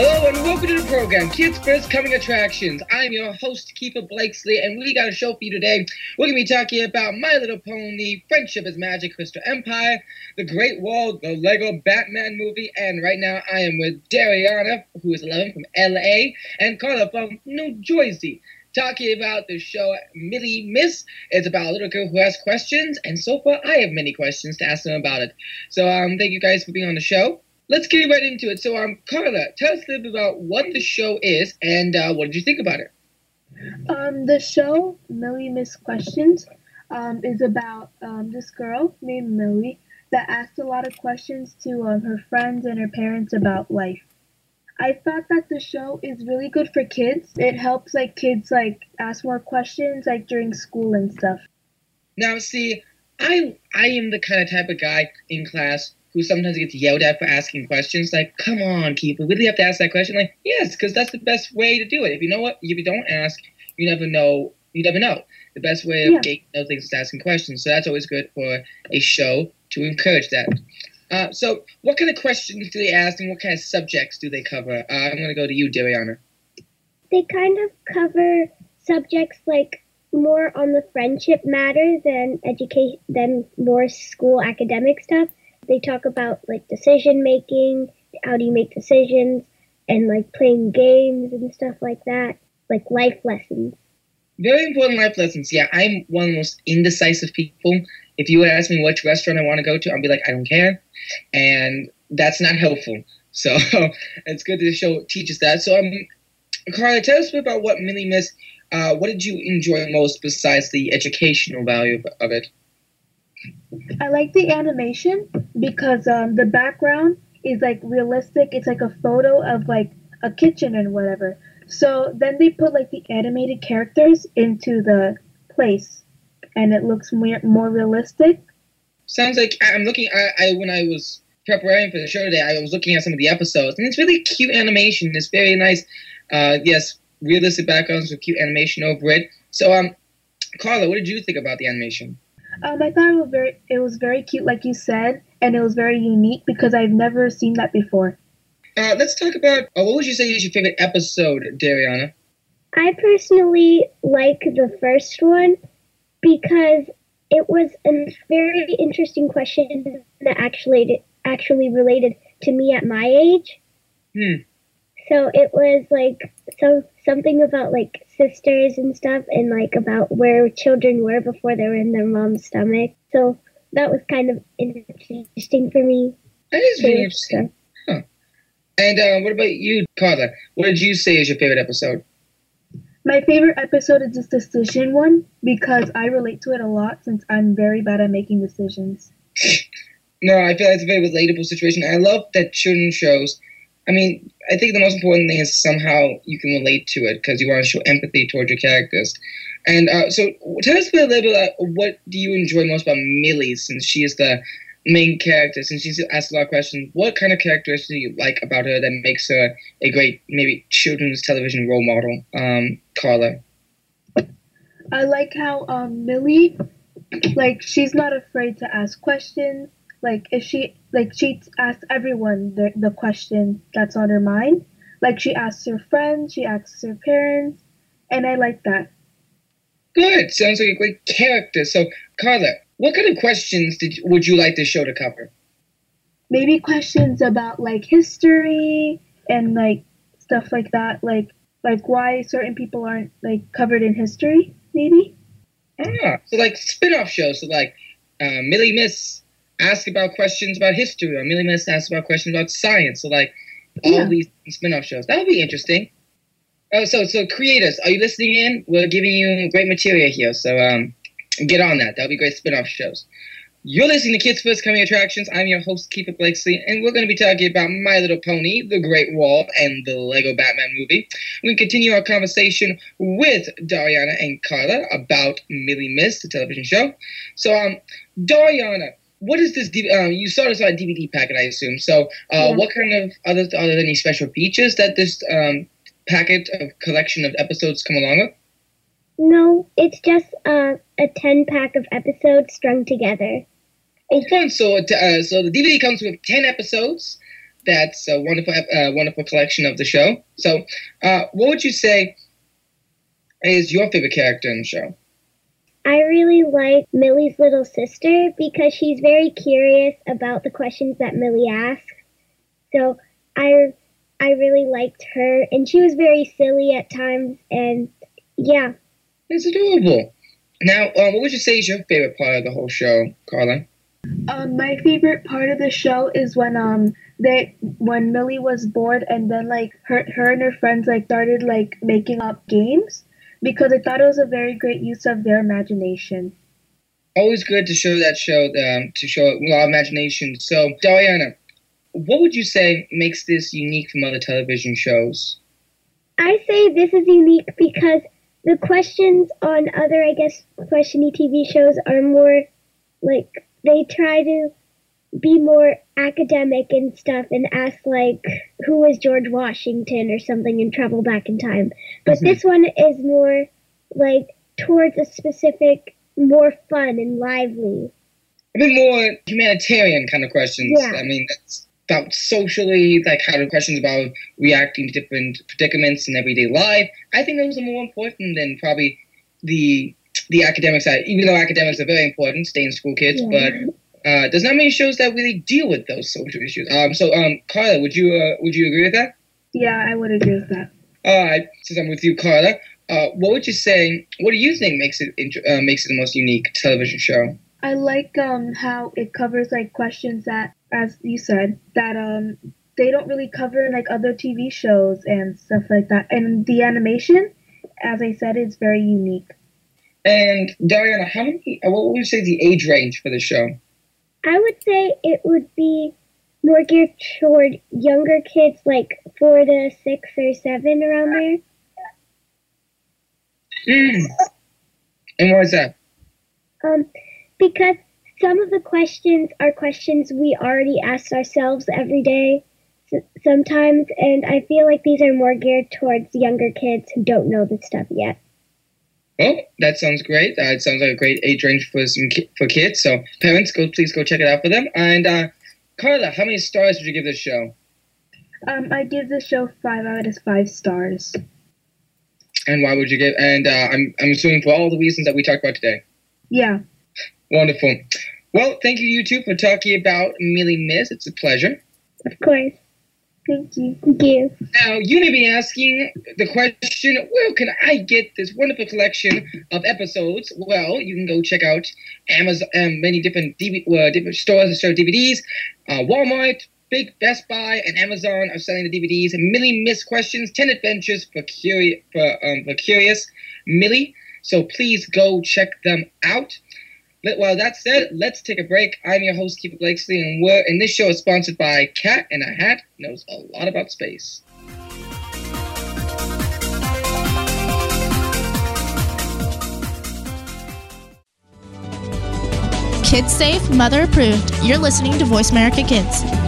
[0.00, 2.80] Hello and welcome to the program, Kids First Coming Attractions.
[2.88, 5.84] I'm your host, Keefer Blakeslee, and we got a show for you today.
[6.16, 10.00] We're going to be talking about My Little Pony, Friendship is Magic, Crystal Empire,
[10.36, 15.14] The Great Wall, the Lego Batman movie, and right now I am with Dariana, who
[15.14, 16.26] is 11 from LA,
[16.60, 18.40] and Carla from New Jersey.
[18.76, 21.04] Talking about the show Mily Miss.
[21.32, 24.58] It's about a little girl who has questions, and so far I have many questions
[24.58, 25.34] to ask them about it.
[25.70, 28.60] So um, thank you guys for being on the show let's get right into it.
[28.60, 32.14] So, um, Carla, tell us a little bit about what the show is and uh,
[32.14, 32.92] what did you think about it?
[33.88, 36.46] Um, the show Mily Miss Questions
[36.90, 39.78] um, is about um, this girl named Mily
[40.10, 44.02] that asks a lot of questions to um, her friends and her parents about life.
[44.80, 47.32] I thought that the show is really good for kids.
[47.36, 51.40] It helps like kids like ask more questions like during school and stuff.
[52.16, 52.82] Now, see,
[53.18, 57.00] I I am the kind of type of guy in class who sometimes gets yelled
[57.00, 58.12] at for asking questions.
[58.12, 60.16] Like, come on, Keith, we really have to ask that question.
[60.16, 62.10] Like, yes, because that's the best way to do it.
[62.10, 63.38] If you know what, if you don't ask,
[63.76, 64.52] you never know.
[64.72, 65.22] You never know.
[65.54, 66.20] The best way of yeah.
[66.20, 67.62] getting to know things is asking questions.
[67.62, 70.48] So that's always good for a show to encourage that.
[71.12, 74.28] Uh, so, what kind of questions do they ask, and what kind of subjects do
[74.28, 74.84] they cover?
[74.90, 76.18] Uh, I'm going to go to you, Dariana.
[77.12, 78.46] They kind of cover
[78.84, 85.28] subjects like more on the friendship matter than educate than more school academic stuff
[85.68, 87.88] they talk about like decision making,
[88.24, 89.44] how do you make decisions,
[89.88, 92.38] and like playing games and stuff like that,
[92.68, 93.74] like life lessons.
[94.38, 95.52] Very important life lessons.
[95.52, 97.80] Yeah, I'm one of the most indecisive people.
[98.18, 100.22] If you would ask me which restaurant I want to go to, I'd be like,
[100.26, 100.82] I don't care,
[101.32, 103.02] and that's not helpful.
[103.30, 103.56] So
[104.26, 105.60] it's good to show teaches that.
[105.60, 105.92] So um,
[106.74, 108.32] Carla, tell us a bit about what Mily Miss.
[108.72, 112.48] Uh, what did you enjoy most besides the educational value of it?
[114.00, 115.28] I like the animation
[115.58, 118.48] because um, the background is like realistic.
[118.52, 121.38] It's like a photo of like a kitchen and whatever.
[121.66, 125.16] So then they put like the animated characters into the
[125.54, 126.02] place,
[126.56, 128.40] and it looks more more realistic.
[129.06, 130.08] Sounds like I'm looking.
[130.14, 133.12] I, I when I was preparing for the show today, I was looking at some
[133.12, 135.12] of the episodes, and it's really cute animation.
[135.14, 135.84] It's very nice.
[136.32, 139.30] Uh, yes, realistic backgrounds with cute animation over it.
[139.50, 139.94] So, um,
[140.58, 142.18] Carla, what did you think about the animation?
[142.62, 145.60] Um, I thought it was very it was very cute, like you said, and it
[145.60, 148.18] was very unique because I've never seen that before.
[148.76, 152.12] Uh, let's talk about uh, what would you say is your favorite episode, Dariana?
[152.74, 155.56] I personally like the first one
[156.20, 156.84] because
[157.30, 163.60] it was a very interesting question that actually actually related to me at my age.
[164.14, 164.42] Hmm.
[165.08, 170.50] So it was like so something about like sisters and stuff and like about where
[170.50, 172.90] children were before they were in their mom's stomach.
[173.12, 173.38] So
[173.72, 176.14] that was kind of interesting for me.
[176.52, 177.52] That is very interesting.
[177.88, 178.02] Huh.
[178.78, 180.28] And uh, what about you, Carla?
[180.54, 182.04] What did you say is your favorite episode?
[183.04, 187.24] My favorite episode is the decision one because I relate to it a lot since
[187.30, 189.10] I'm very bad at making decisions.
[190.22, 191.84] no, I feel like it's a very relatable situation.
[191.90, 193.40] I love that children shows
[193.88, 197.22] I mean, I think the most important thing is somehow you can relate to it
[197.22, 199.14] because you want to show empathy towards your characters.
[199.66, 200.30] And uh, so,
[200.62, 204.04] tell us a little bit about what do you enjoy most about Mily, since she
[204.04, 204.42] is the
[204.86, 206.90] main character, since she's asked a lot of questions.
[206.92, 210.66] What kind of characteristics do you like about her that makes her a great, maybe
[210.70, 213.36] children's television role model, um, Carla?
[214.92, 216.58] I like how um, Mily,
[217.34, 219.68] like, she's not afraid to ask questions
[220.02, 224.64] like if she like she asks everyone the, the question that's on her mind.
[225.00, 227.62] Like she asks her friends she asks her parents
[228.10, 228.90] and i like that.
[229.94, 230.30] Good.
[230.30, 231.64] Sounds like a great character.
[231.64, 231.86] So
[232.20, 235.32] carla what kind of questions did would you like the show to cover?
[236.30, 239.84] Maybe questions about like history and like
[240.18, 241.02] stuff like that.
[241.02, 241.28] Like
[241.64, 245.16] like why certain people aren't like covered in history maybe?
[245.80, 247.74] Ah so like spin-off shows so like
[248.20, 249.22] uh, mily miss
[249.60, 253.02] ask about questions about history, or Mily Miss ask about questions about science.
[253.02, 253.32] So like
[253.84, 255.06] all these spin-off shows.
[255.06, 255.90] That would be interesting.
[256.72, 258.64] Oh, so so creators, are you listening in?
[258.66, 260.94] We're giving you great material here, so um,
[261.46, 261.94] get on that.
[261.96, 263.06] That would be great spin-off shows.
[263.64, 265.28] You're listening to Kids First Coming Attractions.
[265.34, 268.66] I'm your host, Keefer Blakeslee, and we're going to be talking about My Little Pony,
[268.66, 271.08] The Great Wall, and the Lego Batman movie.
[271.42, 276.64] We're going to continue our conversation with Dariana and Carla about Mily Miss, the television
[276.64, 276.94] show.
[277.34, 277.78] So, um,
[278.20, 278.90] Dariana,
[279.20, 279.68] what is this?
[279.68, 281.78] D- um, you saw this on a DVD packet, I assume.
[281.78, 282.56] So, uh, Yeah.
[282.56, 285.68] what kind of other are there any special features that this um,
[286.08, 288.34] packet of collection of episodes come along with?
[289.18, 293.44] No, it's just uh, a 10 pack of episodes strung together.
[294.10, 294.48] Oh, fun!
[294.48, 297.18] So, uh, so the DVD comes with ten episodes.
[297.66, 300.24] That's a wonderful, uh, wonderful collection of the show.
[300.38, 300.64] So,
[301.02, 302.16] uh, what would you say
[303.42, 304.96] is your favorite character in the show?
[305.84, 311.48] I really like Mily's little sister because she's very curious about the questions that Mily
[311.50, 311.92] asks.
[312.72, 312.98] So
[313.36, 313.72] I
[314.20, 317.88] I really liked her and she was very silly at times and
[318.36, 318.72] yeah.
[319.30, 320.12] It's adorable.
[320.62, 323.64] Now, um, what would you say is your favorite part of the whole show, Carla?
[324.28, 329.04] Um, my favorite part of the show is when um they when Mily was bored
[329.08, 333.04] and then like her her and her friends like started like making up games
[333.42, 336.32] because I thought it was a very great use of their imagination.
[337.16, 340.38] Always good to show that show, um, to show a lot of imagination.
[340.38, 341.34] So, Diana,
[341.92, 345.40] what would you say makes this unique from other television shows?
[346.18, 348.02] I say this is unique because
[348.44, 352.42] the questions on other I guess questiony TV shows are more
[353.02, 353.28] like
[353.64, 354.48] they try to
[355.18, 358.22] be more academic and stuff and ask like
[358.66, 361.72] who was George Washington or something and travel back in time.
[362.04, 362.24] But Mhm.
[362.24, 363.46] this one is more
[363.94, 364.26] like
[364.58, 367.90] towards a specific more fun and lively.
[368.56, 370.72] a bit more humanitarian kind of questions.
[370.80, 370.92] Yeah.
[370.98, 376.16] I mean, that's about socially, like how the questions about reacting to different predicaments in
[376.16, 376.90] everyday life.
[377.14, 378.98] I think those are more important than probably
[379.42, 379.94] the
[380.30, 381.04] the academic side.
[381.06, 383.50] Even though academics are very important, stay in school kids, Yeah.
[383.50, 383.74] but
[384.08, 386.66] uh, there's not many shows that really deal with those social issues.
[386.70, 389.14] Um, so, um, Carla, would you uh, would you agree with that?
[389.52, 390.70] Yeah, I would agree with that.
[391.04, 392.54] All right, since I'm with you, Carla,
[392.88, 394.06] uh, what would you say?
[394.20, 395.10] What do you think makes it
[395.46, 397.38] uh, makes it the most unique television show?
[397.62, 402.38] I like um how it covers like questions that, as you said, that um
[402.78, 406.06] they don't really cover in like other TV shows and stuff like that.
[406.10, 407.32] And the animation,
[407.82, 409.28] as I said, is very unique.
[410.04, 411.60] And Diana, how many?
[411.62, 413.48] Uh, what would you say the age range for the show?
[414.24, 415.94] I would say it would be
[416.42, 421.38] more geared toward younger kids like four to six or seven around there.
[423.68, 424.06] Mm.
[425.18, 425.76] And why is that?
[426.64, 426.86] Um,
[427.38, 427.76] because
[428.20, 432.44] some of the questions are questions we already ask ourselves every day
[433.22, 437.44] sometimes, and I feel like these are more geared towards younger kids who don't know
[437.44, 438.18] this stuff yet.
[439.18, 440.38] Well, that sounds great.
[440.38, 442.80] Uh, it sounds like a great age range for some ki- for kids.
[442.82, 444.68] So parents, go please go check it out for them.
[444.74, 445.28] And uh,
[445.80, 447.54] Carla, how many stars would you give this show?
[448.46, 451.14] Um, I give the show five out of five stars.
[452.46, 453.14] And why would you give?
[453.18, 455.82] And uh, I'm I'm assuming for all the reasons that we talked about today.
[456.30, 456.60] Yeah.
[457.30, 457.76] Wonderful.
[458.32, 460.90] Well, thank you, you two, for talking about Mily Miss.
[460.90, 461.60] It's a pleasure.
[462.06, 462.52] Of course.
[463.28, 463.76] Thank you.
[463.84, 464.30] You.
[464.64, 469.62] Now, you may be asking the question, where can I get this wonderful collection of
[469.66, 470.32] episodes?
[470.38, 471.66] Well, you can go check out
[472.08, 475.18] Amazon, um, many different, DV- uh, different stores that sell DVDs.
[475.68, 476.40] Uh, Walmart,
[476.70, 479.12] Big Best Buy, and Amazon are selling the DVDs.
[479.14, 483.06] Mily Miss Questions, 10 Adventures for, curi- for, um, for Curious
[483.46, 483.94] Mily.
[484.22, 486.38] So please go check them out.
[487.04, 488.76] While that said, let's take a break.
[488.84, 492.22] I'm your host, Keefer Blakeslee, and we're and this show is sponsored by Cat in
[492.22, 494.22] a Hat knows a lot about space.
[502.82, 504.34] Kids safe, mother approved.
[504.42, 506.27] You're listening to Voice America Kids.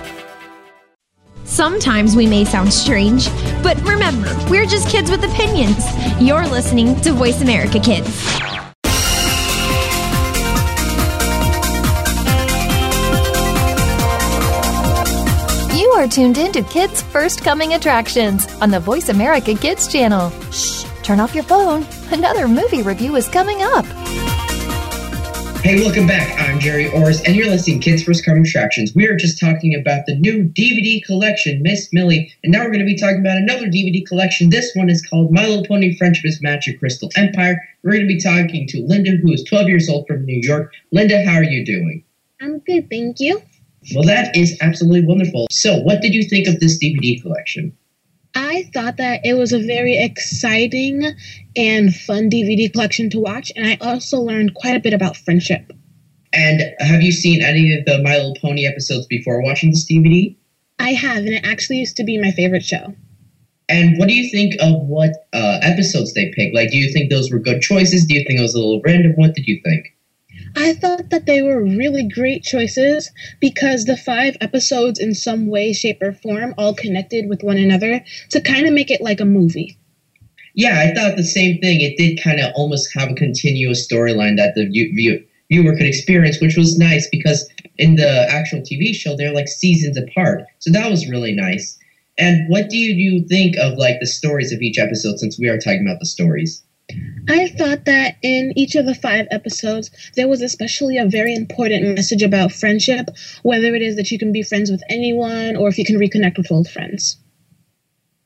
[1.51, 3.27] Sometimes we may sound strange,
[3.61, 5.83] but remember, we're just kids with opinions.
[6.17, 8.07] You're listening to Voice America Kids.
[15.77, 20.29] You are tuned in to Kids First Coming Attractions on the Voice America Kids channel.
[20.51, 21.85] Shh, turn off your phone.
[22.13, 23.85] Another movie review is coming up.
[25.63, 26.41] Hey, welcome back.
[26.41, 28.95] I'm Gerry Orz, and you're listening to Kids First Coming Attractions.
[28.95, 32.79] We are just talking about the new DVD collection, Miss Mily, and now we're going
[32.79, 34.49] to be talking about another DVD collection.
[34.49, 37.61] This one is called My Little Pony Friendship is Magic Crystal Empire.
[37.83, 40.73] We're going to be talking to Linda, who is 12 years old from New York.
[40.91, 42.03] Linda, how are you doing?
[42.41, 43.39] I'm good, thank you.
[43.93, 45.45] Well, that is absolutely wonderful.
[45.51, 47.77] So, what did you think of this DVD collection?
[48.35, 51.03] I thought that it was a very exciting
[51.55, 55.73] and fun DVD collection to watch, and I also learned quite a bit about friendship.
[56.33, 60.35] And have you seen any of the My Little Pony episodes before watching this DVD?
[60.79, 62.95] I have, and it actually used to be my favorite show.
[63.67, 66.55] And what do you think of what uh, episodes they picked?
[66.55, 68.05] Like, do you think those were good choices?
[68.05, 69.13] Do you think it was a little random?
[69.15, 69.90] What did you think?
[70.55, 75.73] I thought that they were really great choices because the five episodes, in some way,
[75.73, 79.25] shape, or form, all connected with one another to kind of make it like a
[79.25, 79.77] movie.
[80.53, 81.81] Yeah, I thought the same thing.
[81.81, 85.85] It did kind of almost have a continuous storyline that the view, view, viewer could
[85.85, 90.43] experience, which was nice because in the actual TV show, they're like seasons apart.
[90.59, 91.77] So that was really nice.
[92.17, 95.39] And what do you, do you think of like the stories of each episode since
[95.39, 96.61] we are talking about the stories?
[97.29, 101.95] I thought that in each of the five episodes, there was especially a very important
[101.95, 103.09] message about friendship,
[103.43, 106.37] whether it is that you can be friends with anyone or if you can reconnect
[106.37, 107.17] with old friends.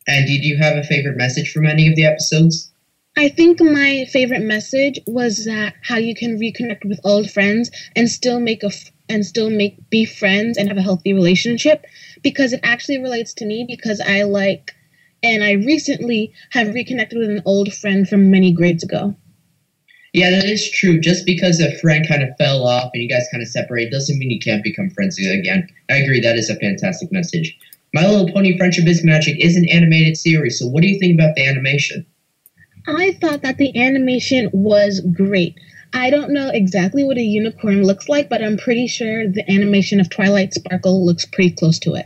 [0.08, 2.72] And did you have a favorite message from any of the episodes?
[3.18, 8.10] I think my favorite message was that how you can reconnect with old friends and
[8.10, 11.86] still make a f- and still make be friends and have a healthy relationship
[12.24, 14.74] because it actually relates to me because I like
[15.34, 19.16] and I recently have reconnected with an old friend from many grades ago.
[20.14, 21.00] Yeah, that is true.
[21.00, 24.18] Just because a friend kind of fell off and you guys kind of separate doesn't
[24.18, 25.68] mean you can't become friends again.
[25.90, 27.58] I agree, that is a fantastic message.
[27.94, 31.20] My Little Pony Friendship is Magic is an animated series, so what do you think
[31.20, 32.06] about the animation?
[32.88, 35.56] I thought that the animation was great.
[35.94, 40.00] I don't know exactly what a unicorn looks like, but I'm pretty sure the animation
[40.00, 42.06] of Twilight Sparkle looks pretty close to it.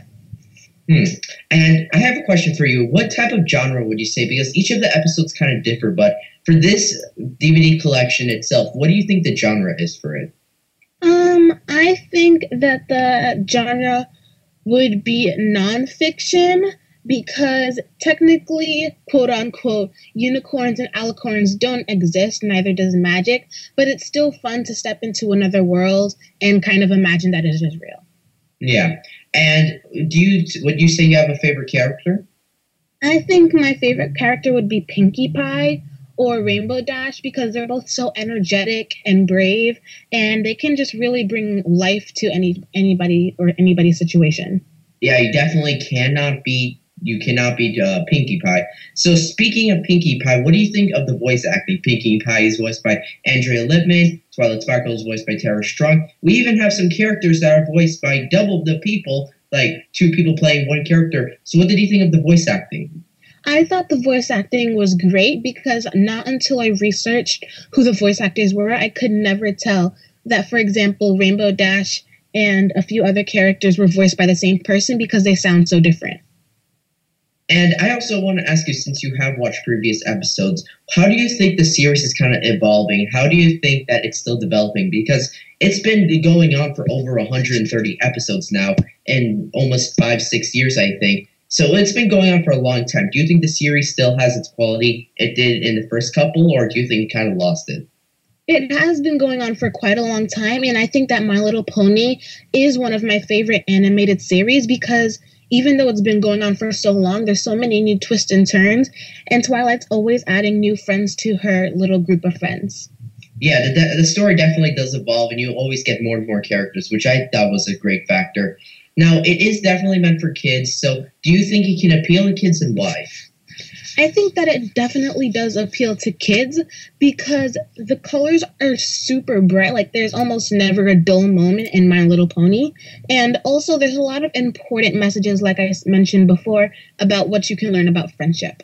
[0.90, 1.04] Hmm.
[1.52, 2.86] And I have a question for you.
[2.86, 4.28] What type of genre would you say?
[4.28, 7.00] Because each of the episodes kind of differ, but for this
[7.40, 10.34] DVD collection itself, what do you think the genre is for it?
[11.02, 14.08] Um, I think that the genre
[14.64, 16.72] would be nonfiction
[17.06, 24.32] because technically, quote unquote, unicorns and alicorns don't exist, neither does magic, but it's still
[24.32, 28.04] fun to step into another world and kind of imagine that it is real.
[28.60, 28.96] Yeah.
[29.32, 32.26] And do you would you say you have a favorite character?
[33.02, 35.82] I think my favorite character would be Pinkie Pie
[36.16, 39.78] or Rainbow Dash because they're both so energetic and brave
[40.12, 44.60] and they can just really bring life to any anybody or anybody's situation.
[45.00, 48.64] Yeah, you definitely cannot beat you cannot beat uh, Pinkie Pie.
[48.94, 51.80] So speaking of Pinkie Pie, what do you think of the voice acting?
[51.82, 54.20] Pinkie Pie is voiced by Andrea Libman.
[54.34, 56.08] Twilight Sparkle is voiced by Tara Strong.
[56.22, 60.36] We even have some characters that are voiced by double the people, like two people
[60.36, 61.32] playing one character.
[61.44, 63.04] So what did you think of the voice acting?
[63.46, 68.20] I thought the voice acting was great because not until I researched who the voice
[68.20, 72.04] actors were, I could never tell that, for example, Rainbow Dash
[72.34, 75.80] and a few other characters were voiced by the same person because they sound so
[75.80, 76.20] different.
[77.50, 80.64] And I also want to ask you, since you have watched previous episodes,
[80.94, 83.08] how do you think the series is kind of evolving?
[83.12, 84.88] How do you think that it's still developing?
[84.88, 88.76] Because it's been going on for over 130 episodes now,
[89.06, 91.28] in almost five, six years, I think.
[91.48, 93.10] So it's been going on for a long time.
[93.10, 96.52] Do you think the series still has its quality it did in the first couple,
[96.52, 97.88] or do you think it kind of lost it?
[98.46, 101.40] It has been going on for quite a long time, and I think that My
[101.40, 102.20] Little Pony
[102.52, 105.18] is one of my favorite animated series because
[105.50, 108.48] even though it's been going on for so long, there's so many new twists and
[108.48, 108.88] turns,
[109.28, 112.88] and Twilight's always adding new friends to her little group of friends.
[113.40, 116.88] Yeah, the, the story definitely does evolve, and you always get more and more characters,
[116.90, 118.58] which I thought was a great factor.
[118.96, 122.34] Now, it is definitely meant for kids, so do you think it can appeal to
[122.34, 123.06] kids and why?
[123.98, 126.60] I think that it definitely does appeal to kids
[126.98, 129.74] because the colors are super bright.
[129.74, 132.72] Like there's almost never a dull moment in My Little Pony.
[133.08, 137.56] And also there's a lot of important messages, like I mentioned before, about what you
[137.56, 138.62] can learn about friendship.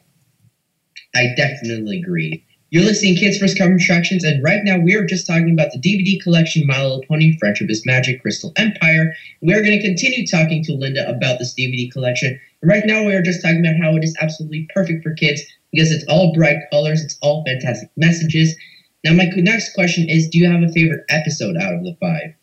[1.14, 2.44] I definitely agree.
[2.70, 5.70] You're listening to Kids First Coming Attractions, and right now we are just talking about
[5.70, 9.14] the DVD collection My Little Pony Friendship is Magic Crystal Empire.
[9.40, 12.40] We're going to continue talking to Linda about this DVD collection.
[12.66, 15.92] Right now we are just talking about how it is absolutely perfect for kids because
[15.92, 18.56] it's all bright colors, it's all fantastic messages.
[19.04, 22.34] Now, my next question is Do you have a favorite episode out of the five?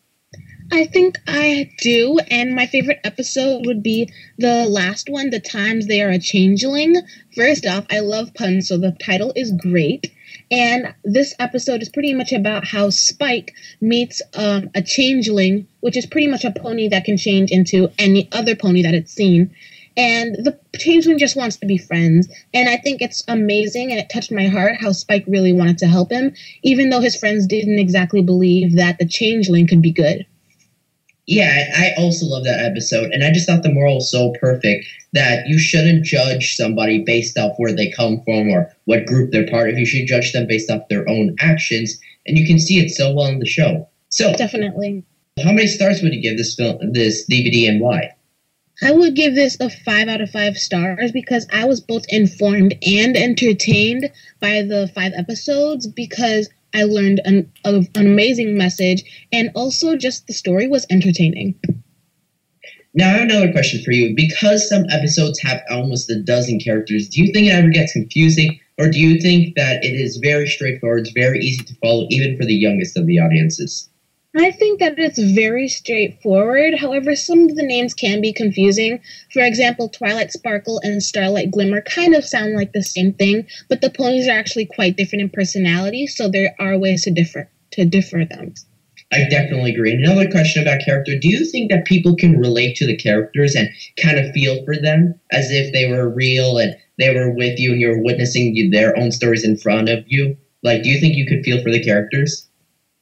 [0.72, 5.88] I think I do, and my favorite episode would be the last one, The Times
[5.88, 6.96] They Are a Changeling.
[7.36, 10.10] First off, I love puns, so the title is great.
[10.50, 13.52] And this episode is pretty much about how Spike
[13.82, 18.30] meets um, a changeling, which is pretty much a pony that can change into any
[18.32, 19.54] other pony that it's seen.
[19.96, 22.28] And the changeling just wants to be friends.
[22.52, 25.86] And I think it's amazing and it touched my heart how Spike really wanted to
[25.86, 30.26] help him, even though his friends didn't exactly believe that the changeling could be good.
[31.26, 34.84] Yeah, I also love that episode, and I just thought the moral was so perfect
[35.14, 39.48] that you shouldn't judge somebody based off where they come from or what group they're
[39.48, 39.78] part of.
[39.78, 43.14] You should judge them based off their own actions, and you can see it so
[43.14, 43.88] well in the show.
[44.10, 45.02] So, definitely,
[45.42, 48.13] how many stars would you give this film, this DVD, and why?
[48.82, 52.74] I would give this a five out of five stars because I was both informed
[52.86, 59.96] and entertained by the five episodes because I learned an, an amazing message, and also
[59.96, 61.54] just the story was entertaining.
[62.94, 64.14] Now, I have another question for you.
[64.14, 68.58] Because some episodes have almost a dozen characters, do you think it ever gets confusing,
[68.78, 72.36] or do you think that it is very straightforward, it's very easy to follow, even
[72.36, 73.88] for the youngest of the audiences?
[74.36, 76.74] I think that it's very straightforward.
[76.74, 79.00] However, some of the names can be confusing.
[79.32, 83.80] For example, Twilight Sparkle and Starlight Glimmer kind of sound like the same thing, but
[83.80, 87.84] the ponies are actually quite different in personality, so there are ways to differ to
[87.84, 88.54] differ them.
[89.12, 89.92] I definitely agree.
[89.92, 93.68] Another question about character: Do you think that people can relate to the characters and
[94.02, 97.72] kind of feel for them as if they were real and they were with you
[97.72, 100.36] and you're witnessing their own stories in front of you?
[100.64, 102.48] Like, do you think you could feel for the characters?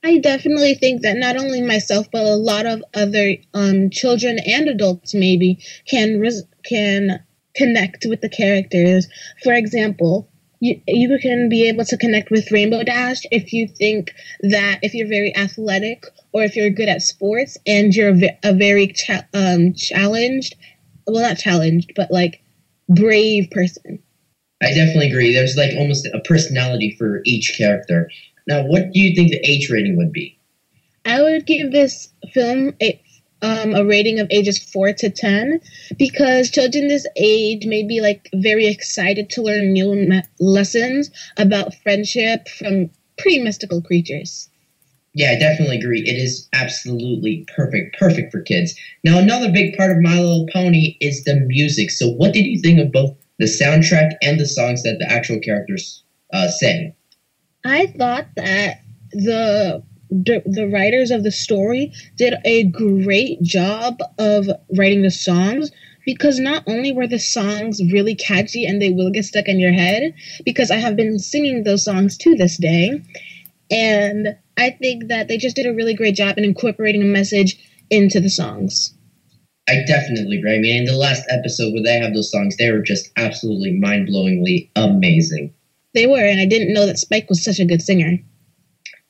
[0.04, 4.68] I definitely think that not only myself, but a lot of other um, children and
[4.68, 7.22] adults maybe can res- can
[7.55, 9.07] connect with the characters.
[9.44, 10.29] For example,
[10.61, 14.94] you, you can be able to connect with Rainbow Dash if you think that if
[14.94, 19.72] you're very athletic or if you're good at sports and you're a, very cha- um,
[19.74, 20.57] challenged,
[21.07, 22.42] well, not challenged, but like
[22.88, 24.00] brave person.
[24.62, 25.33] I definitely agree.
[25.33, 28.09] There's like almost a personality for each character.
[28.46, 30.38] Now, what do you think the age rating would be?
[31.05, 33.00] I would give this film a
[33.42, 35.61] um, a rating of ages four to ten
[35.98, 41.74] because children this age may be like very excited to learn new me- lessons about
[41.74, 44.48] friendship from pretty mystical creatures.
[45.14, 46.00] Yeah, I definitely agree.
[46.00, 48.74] It is absolutely perfect, perfect for kids.
[49.05, 51.90] Now, another big part of My Little Pony is the music.
[51.90, 55.38] So, what did you think of both the soundtrack and the songs that the actual
[55.40, 56.02] characters
[56.33, 56.94] uh, sang?
[57.64, 64.46] I thought that the the writers of the story did a great job of
[64.77, 65.70] writing the songs
[66.05, 69.72] because not only were the songs really catchy and they will get stuck in your
[69.72, 70.12] head
[70.44, 73.01] because I have been singing those songs to this day
[73.70, 77.57] and I think that they just did a really great job in incorporating a message
[77.88, 78.94] into the songs.
[79.66, 80.57] I definitely agree.
[80.57, 83.79] I mean, in the last episode where they have those songs, they were just absolutely
[83.79, 85.55] mind-blowingly amazing.
[85.94, 88.18] They were, and I didn't know that Spike was such a good singer.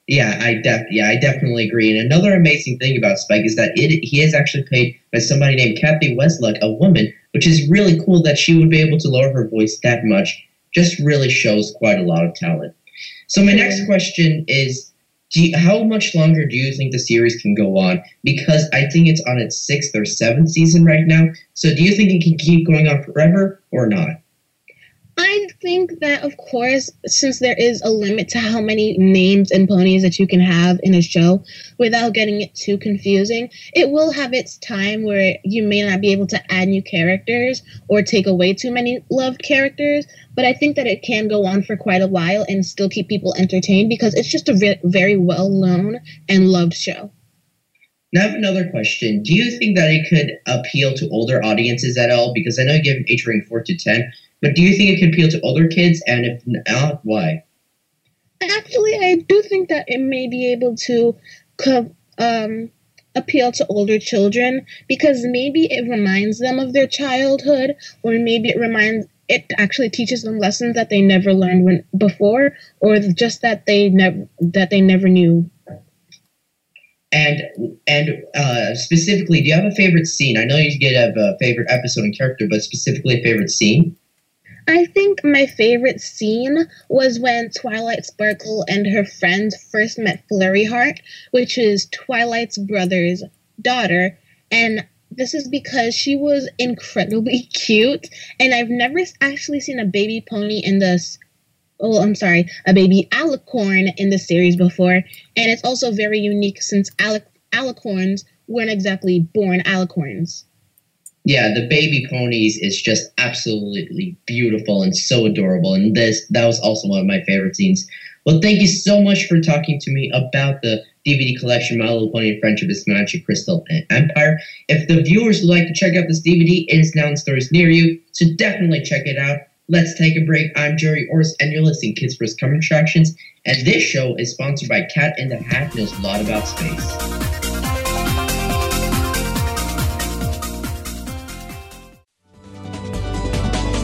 [0.08, 1.96] Yeah, I def- yeah, I definitely agree.
[1.96, 5.54] And another amazing thing about Spike is that it he is actually played by somebody
[5.54, 9.08] named Cathy Weseluck, a woman, which is really cool that she would be able to
[9.08, 10.42] lower her voice that much.
[10.74, 12.74] Just really shows quite a lot of talent.
[13.28, 14.92] So my next question is,
[15.34, 18.02] you, how much longer do you think the series can go on?
[18.24, 21.28] Because I think it's on its sixth or seventh season right now.
[21.54, 24.21] So do you think it can keep going on forever or not?
[25.18, 29.68] I think that, of course, since there is a limit to how many names and
[29.68, 31.44] ponies that you can have in a show
[31.78, 36.12] without getting it too confusing, it will have its time where you may not be
[36.12, 40.06] able to add new characters or take away too many loved characters.
[40.34, 43.08] But I think that it can go on for quite a while and still keep
[43.08, 47.10] people entertained because it's just a re- very well known and loved show.
[48.14, 49.22] Now, I have another question.
[49.22, 52.32] Do you think that it could appeal to older audiences at all?
[52.34, 54.12] Because I know you give age rating 4 to 10,
[54.42, 56.02] but do you think it can appeal to older kids?
[56.06, 57.44] And if not, why?
[58.42, 61.16] Actually, I do think that it may be able to
[62.18, 62.70] um,
[63.14, 68.58] appeal to older children because maybe it reminds them of their childhood, or maybe it
[68.58, 73.64] reminds it actually teaches them lessons that they never learned when before, or just that
[73.66, 75.48] they never that they never knew.
[77.12, 77.42] And
[77.86, 80.36] and uh, specifically, do you have a favorite scene?
[80.36, 83.96] I know you get have a favorite episode and character, but specifically a favorite scene.
[84.68, 90.64] I think my favorite scene was when Twilight Sparkle and her friends first met Flurry
[90.64, 91.00] Heart,
[91.32, 93.24] which is Twilight's brother's
[93.60, 94.18] daughter,
[94.50, 98.06] and this is because she was incredibly cute,
[98.38, 101.18] and I've never actually seen a baby pony in this.
[101.80, 106.62] Oh, I'm sorry, a baby alicorn in the series before, and it's also very unique
[106.62, 110.44] since alic- alicorns weren't exactly born alicorns.
[111.24, 116.58] Yeah, the baby ponies is just absolutely beautiful and so adorable, and this that was
[116.60, 117.86] also one of my favorite scenes.
[118.26, 122.10] Well, thank you so much for talking to me about the DVD collection My Little
[122.10, 124.38] Pony Friendship is Magic Crystal Empire.
[124.68, 127.50] If the viewers would like to check out this DVD, it is now in stores
[127.52, 129.38] near you, so definitely check it out.
[129.68, 130.50] Let's take a break.
[130.56, 133.14] I'm Gerry Orz, and you're listening to Kids First Coming Attractions,
[133.46, 137.41] and this show is sponsored by Cat in the Hat knows a lot about space.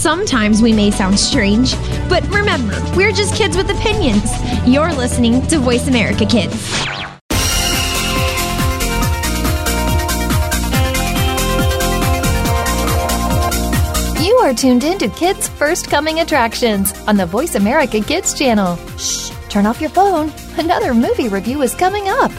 [0.00, 1.74] Sometimes we may sound strange,
[2.08, 4.32] but remember, we're just kids with opinions.
[4.66, 6.56] You're listening to Voice America Kids.
[14.24, 18.76] You are tuned in to Kids First Coming Attractions on the Voice America Kids channel.
[18.96, 20.32] Shh, turn off your phone.
[20.56, 22.32] Another movie review is coming up.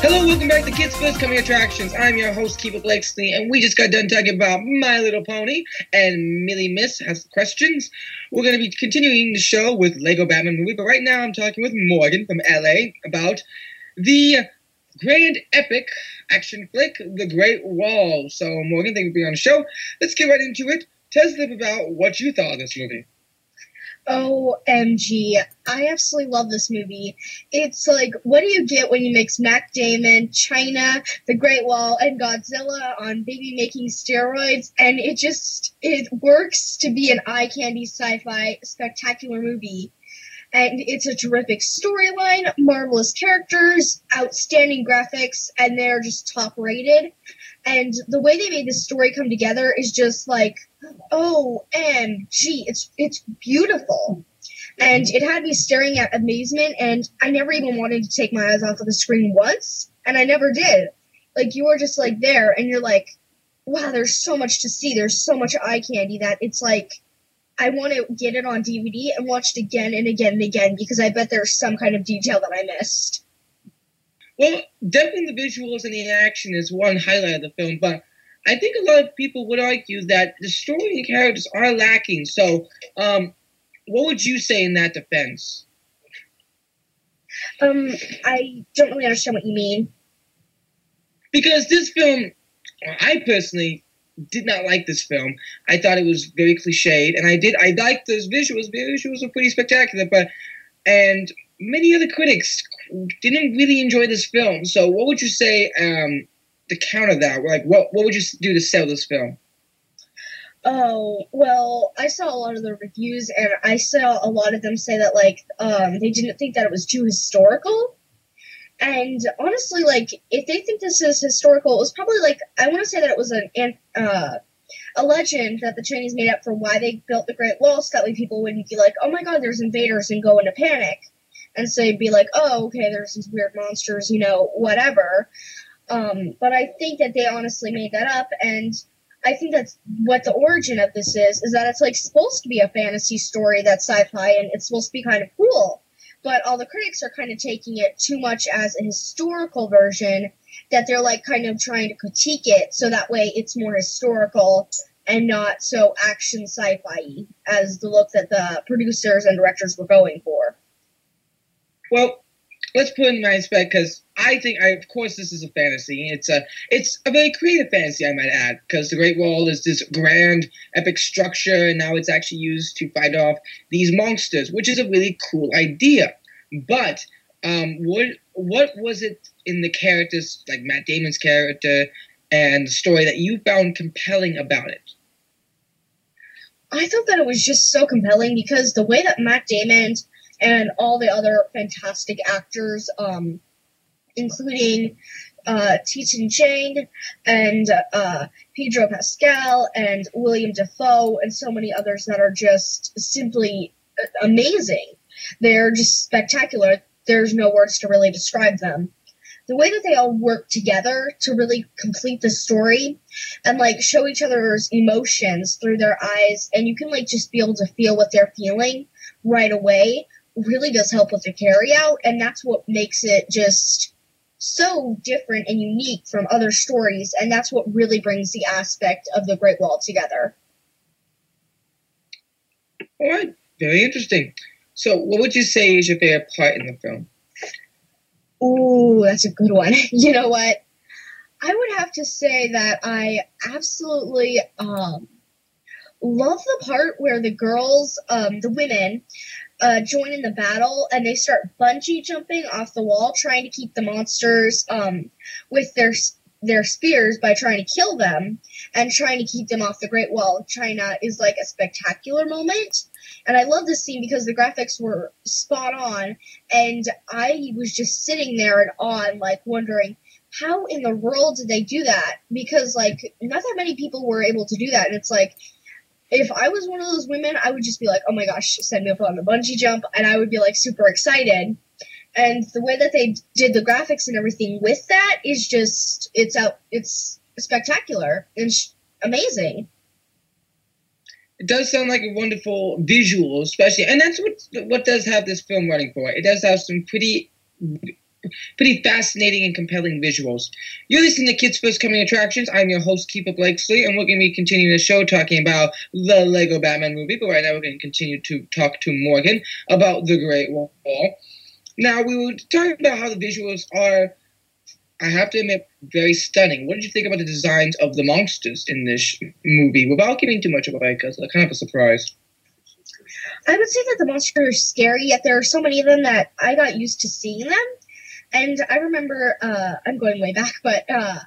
[0.00, 1.92] Hello, welcome back to Kids First Coming Attractions.
[1.92, 5.64] I'm your host, Keefer Blakeslee, and we just got done talking about My Little Pony,
[5.92, 7.90] and Mily Miss has questions.
[8.30, 11.32] We're going to be continuing the show with Lego Batman movie, but right now I'm
[11.32, 13.42] talking with Morgan from LA about
[13.96, 14.36] the
[15.00, 15.88] grand epic
[16.30, 18.30] action flick, The Great Wall.
[18.30, 19.64] So, Morgan, thank you for being on the show.
[20.00, 20.86] Let's get right into it.
[21.10, 23.04] Tell us a little bit about what you thought of this movie.
[24.08, 25.36] OMG.
[25.66, 27.16] I absolutely love this movie.
[27.52, 31.98] It's like, what do you get when you mix Matt Damon, China, The Great Wall,
[32.00, 34.72] and Godzilla on baby making steroids?
[34.78, 39.92] And it just, it works to be an eye candy sci fi spectacular movie.
[40.52, 47.12] And it's a terrific storyline, marvelous characters, outstanding graphics, and they're just top rated.
[47.66, 50.56] And the way they made this story come together is just like,
[51.12, 54.24] oh OMG, it's it's beautiful.
[54.78, 58.46] And it had me staring at amazement and I never even wanted to take my
[58.46, 59.90] eyes off of the screen once.
[60.06, 60.90] And I never did.
[61.36, 63.08] Like you were just like there and you're like,
[63.66, 64.94] wow, there's so much to see.
[64.94, 66.90] There's so much eye candy that it's like
[67.58, 70.76] I want to get it on DVD and watch it again and again and again
[70.76, 73.24] because I bet there's some kind of detail that I missed.
[74.38, 78.02] Well, definitely the visuals and the action is one highlight of the film, but
[78.46, 82.24] I think a lot of people would argue that the story and characters are lacking.
[82.24, 82.66] So,
[82.96, 83.34] um,
[83.88, 85.66] what would you say in that defense?
[87.60, 87.90] Um,
[88.24, 89.92] I don't really understand what you mean.
[91.32, 92.30] Because this film,
[93.00, 93.84] I personally
[94.30, 95.34] did not like this film.
[95.68, 97.54] I thought it was very cliched, and I did.
[97.60, 98.70] I liked those visuals.
[98.70, 100.28] The visuals were pretty spectacular, but
[100.86, 102.62] and many other critics
[103.22, 104.64] didn't really enjoy this film.
[104.64, 106.26] So, what would you say um,
[106.68, 107.44] to counter that?
[107.44, 109.38] Like, what what would you do to sell this film?
[110.64, 114.62] Oh, well, I saw a lot of the reviews and I saw a lot of
[114.62, 117.96] them say that like um they didn't think that it was too historical.
[118.80, 122.80] And honestly, like if they think this is historical, it was probably like I want
[122.82, 123.50] to say that it was an
[123.96, 124.38] uh
[124.96, 127.96] a legend that the Chinese made up for why they built the Great Wall, so
[127.98, 131.00] that way people wouldn't be like, "Oh my God, there's invaders," and go into panic.
[131.56, 135.28] and say be like, oh, okay, there's these weird monsters, you know, whatever.
[135.90, 138.74] Um, but I think that they honestly made that up, and
[139.24, 141.42] I think that's what the origin of this is.
[141.42, 144.88] Is that it's like supposed to be a fantasy story that's sci-fi, and it's supposed
[144.88, 145.82] to be kind of cool.
[146.22, 150.32] But all the critics are kind of taking it too much as a historical version
[150.70, 154.68] that they're like kind of trying to critique it so that way it's more historical
[155.06, 160.20] and not so action sci-fi as the look that the producers and directors were going
[160.24, 160.56] for.
[161.90, 162.22] Well,
[162.74, 166.08] let's put in my respect because I think, I, of course, this is a fantasy.
[166.10, 169.64] It's a, it's a very creative fantasy, I might add, because the Great Wall is
[169.64, 173.38] this grand, epic structure, and now it's actually used to fight off
[173.70, 176.14] these monsters, which is a really cool idea.
[176.66, 177.04] But
[177.44, 181.86] um, what what was it in the characters, like Matt Damon's character
[182.30, 184.92] and the story, that you found compelling about it?
[186.70, 189.94] I thought that it was just so compelling because the way that Matt Damon
[190.40, 193.40] and all the other fantastic actors, um,
[194.16, 194.96] including
[195.46, 196.88] uh, Tian Jing
[197.26, 203.72] and uh, Pedro Pascal and William Dafoe and so many others that are just simply
[204.22, 204.92] amazing.
[205.40, 206.82] They're just spectacular.
[207.06, 208.92] There's no words to really describe them
[209.48, 213.00] the way that they all work together to really complete the story
[213.44, 217.40] and like show each other's emotions through their eyes and you can like just be
[217.40, 218.86] able to feel what they're feeling
[219.24, 220.06] right away
[220.46, 223.94] really does help with the carry out and that's what makes it just
[224.38, 229.26] so different and unique from other stories and that's what really brings the aspect of
[229.26, 230.36] the great wall together
[233.00, 234.32] all right very interesting
[234.74, 237.08] so what would you say is your favorite part in the film
[238.42, 239.72] Ooh, that's a good one.
[239.92, 240.64] you know what?
[241.40, 245.08] I would have to say that I absolutely um,
[246.02, 249.02] love the part where the girls, um, the women,
[249.60, 253.50] uh, join in the battle and they start bungee jumping off the wall, trying to
[253.50, 255.10] keep the monsters um,
[255.50, 255.92] with their
[256.40, 258.38] their spears by trying to kill them
[258.74, 262.26] and trying to keep them off the Great Wall of China is like a spectacular
[262.26, 262.84] moment.
[263.26, 266.16] And I love this scene because the graphics were spot on,
[266.52, 269.96] and I was just sitting there and like wondering
[270.38, 272.16] how in the world did they do that?
[272.30, 275.34] Because like not that many people were able to do that, and it's like
[276.10, 278.56] if I was one of those women, I would just be like, oh my gosh,
[278.60, 281.56] send me up on the bungee jump, and I would be like super excited.
[282.16, 286.36] And the way that they did the graphics and everything with that is just it's
[286.36, 288.68] out it's spectacular and sh-
[289.02, 289.68] amazing
[291.38, 295.40] it does sound like a wonderful visual, especially, and that's what what does have this
[295.40, 296.10] film running for.
[296.10, 297.30] It does have some pretty
[298.56, 300.44] pretty fascinating and compelling visuals.
[300.88, 302.48] You're listening to Kids First Coming Attractions.
[302.52, 305.72] I'm your host, Keefer Blakeslee, and we're going to be continuing the show talking about
[305.92, 307.18] the Lego Batman movie.
[307.20, 310.72] But right now, we're going to continue to talk to Morgan about The Great Wall.
[311.78, 314.14] Now, we were talking about how the visuals are
[315.00, 316.66] I have to admit, very stunning.
[316.66, 320.42] What did you think about the designs of the monsters in this movie without giving
[320.42, 320.94] too much away?
[320.94, 322.16] Because they're kind of a surprise.
[323.46, 326.02] I would say that the monsters are scary, yet there are so many of them
[326.02, 327.64] that I got used to seeing them.
[328.32, 331.18] And I remember, uh, I'm going way back, but uh,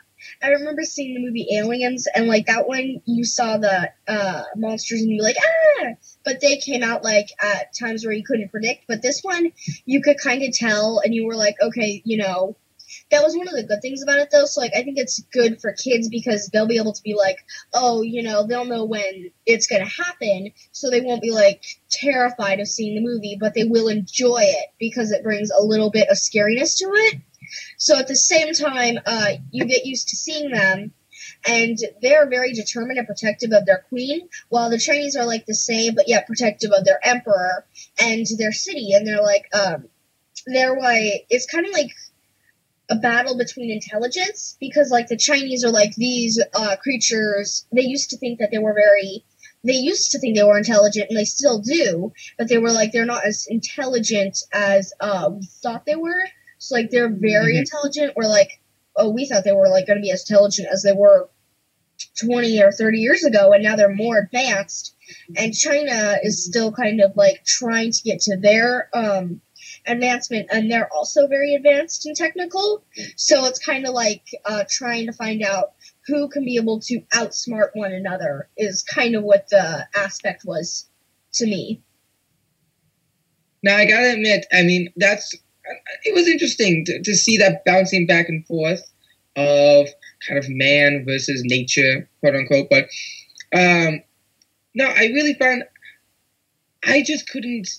[0.42, 5.02] I remember seeing the movie Aliens, and like that one, you saw the uh, monsters
[5.02, 5.88] and you were like, ah!
[6.24, 8.86] But they came out like at times where you couldn't predict.
[8.88, 9.52] But this one,
[9.86, 12.56] you could kind of tell, and you were like, okay, you know,
[13.12, 14.46] that was one of the good things about it though.
[14.46, 17.38] So like I think it's good for kids because they'll be able to be like,
[17.74, 22.60] oh, you know, they'll know when it's gonna happen, so they won't be like terrified
[22.60, 26.10] of seeing the movie, but they will enjoy it because it brings a little bit
[26.10, 27.22] of scariness to it.
[27.78, 30.94] So at the same time, uh, you get used to seeing them.
[31.48, 35.56] And they're very determined and protective of their queen, while the Chinese are like the
[35.56, 37.66] same, but yet protective of their emperor
[38.00, 38.94] and their city.
[38.94, 39.88] And they're like, um,
[40.46, 40.78] they're
[41.30, 41.92] it's kind of like
[42.92, 47.66] a battle between intelligence because like the Chinese are like these uh, creatures.
[47.72, 49.24] They used to think that they were very.
[49.64, 52.92] They used to think they were intelligent, and they still do, but they were like
[52.92, 56.24] they're not as intelligent as uh, we thought they were.
[56.58, 57.60] So like they're very mm-hmm.
[57.60, 58.14] intelligent.
[58.18, 58.60] Or like
[58.98, 61.30] oh, we thought they were like going to be as intelligent as they were
[62.20, 64.96] 20 or 30 years ago and now they're more advanced
[65.38, 69.40] and china is still kind of like trying to get to their um
[69.88, 72.84] advancement, and they're also very advanced and technical.
[73.16, 75.74] So it's kind of like uh, trying to find out
[76.08, 80.88] who can be able to outsmart one another is kind of what the aspect was
[81.34, 81.82] to me.
[83.64, 85.36] Now I gotta admit, I mean that's
[86.04, 88.82] it was interesting to, to see that bouncing back and forth
[89.36, 89.88] of
[90.28, 92.68] kind of man versus nature, quote unquote.
[92.70, 92.86] But
[93.56, 94.02] um,
[94.74, 95.64] no, I really found
[96.84, 97.70] I just couldn't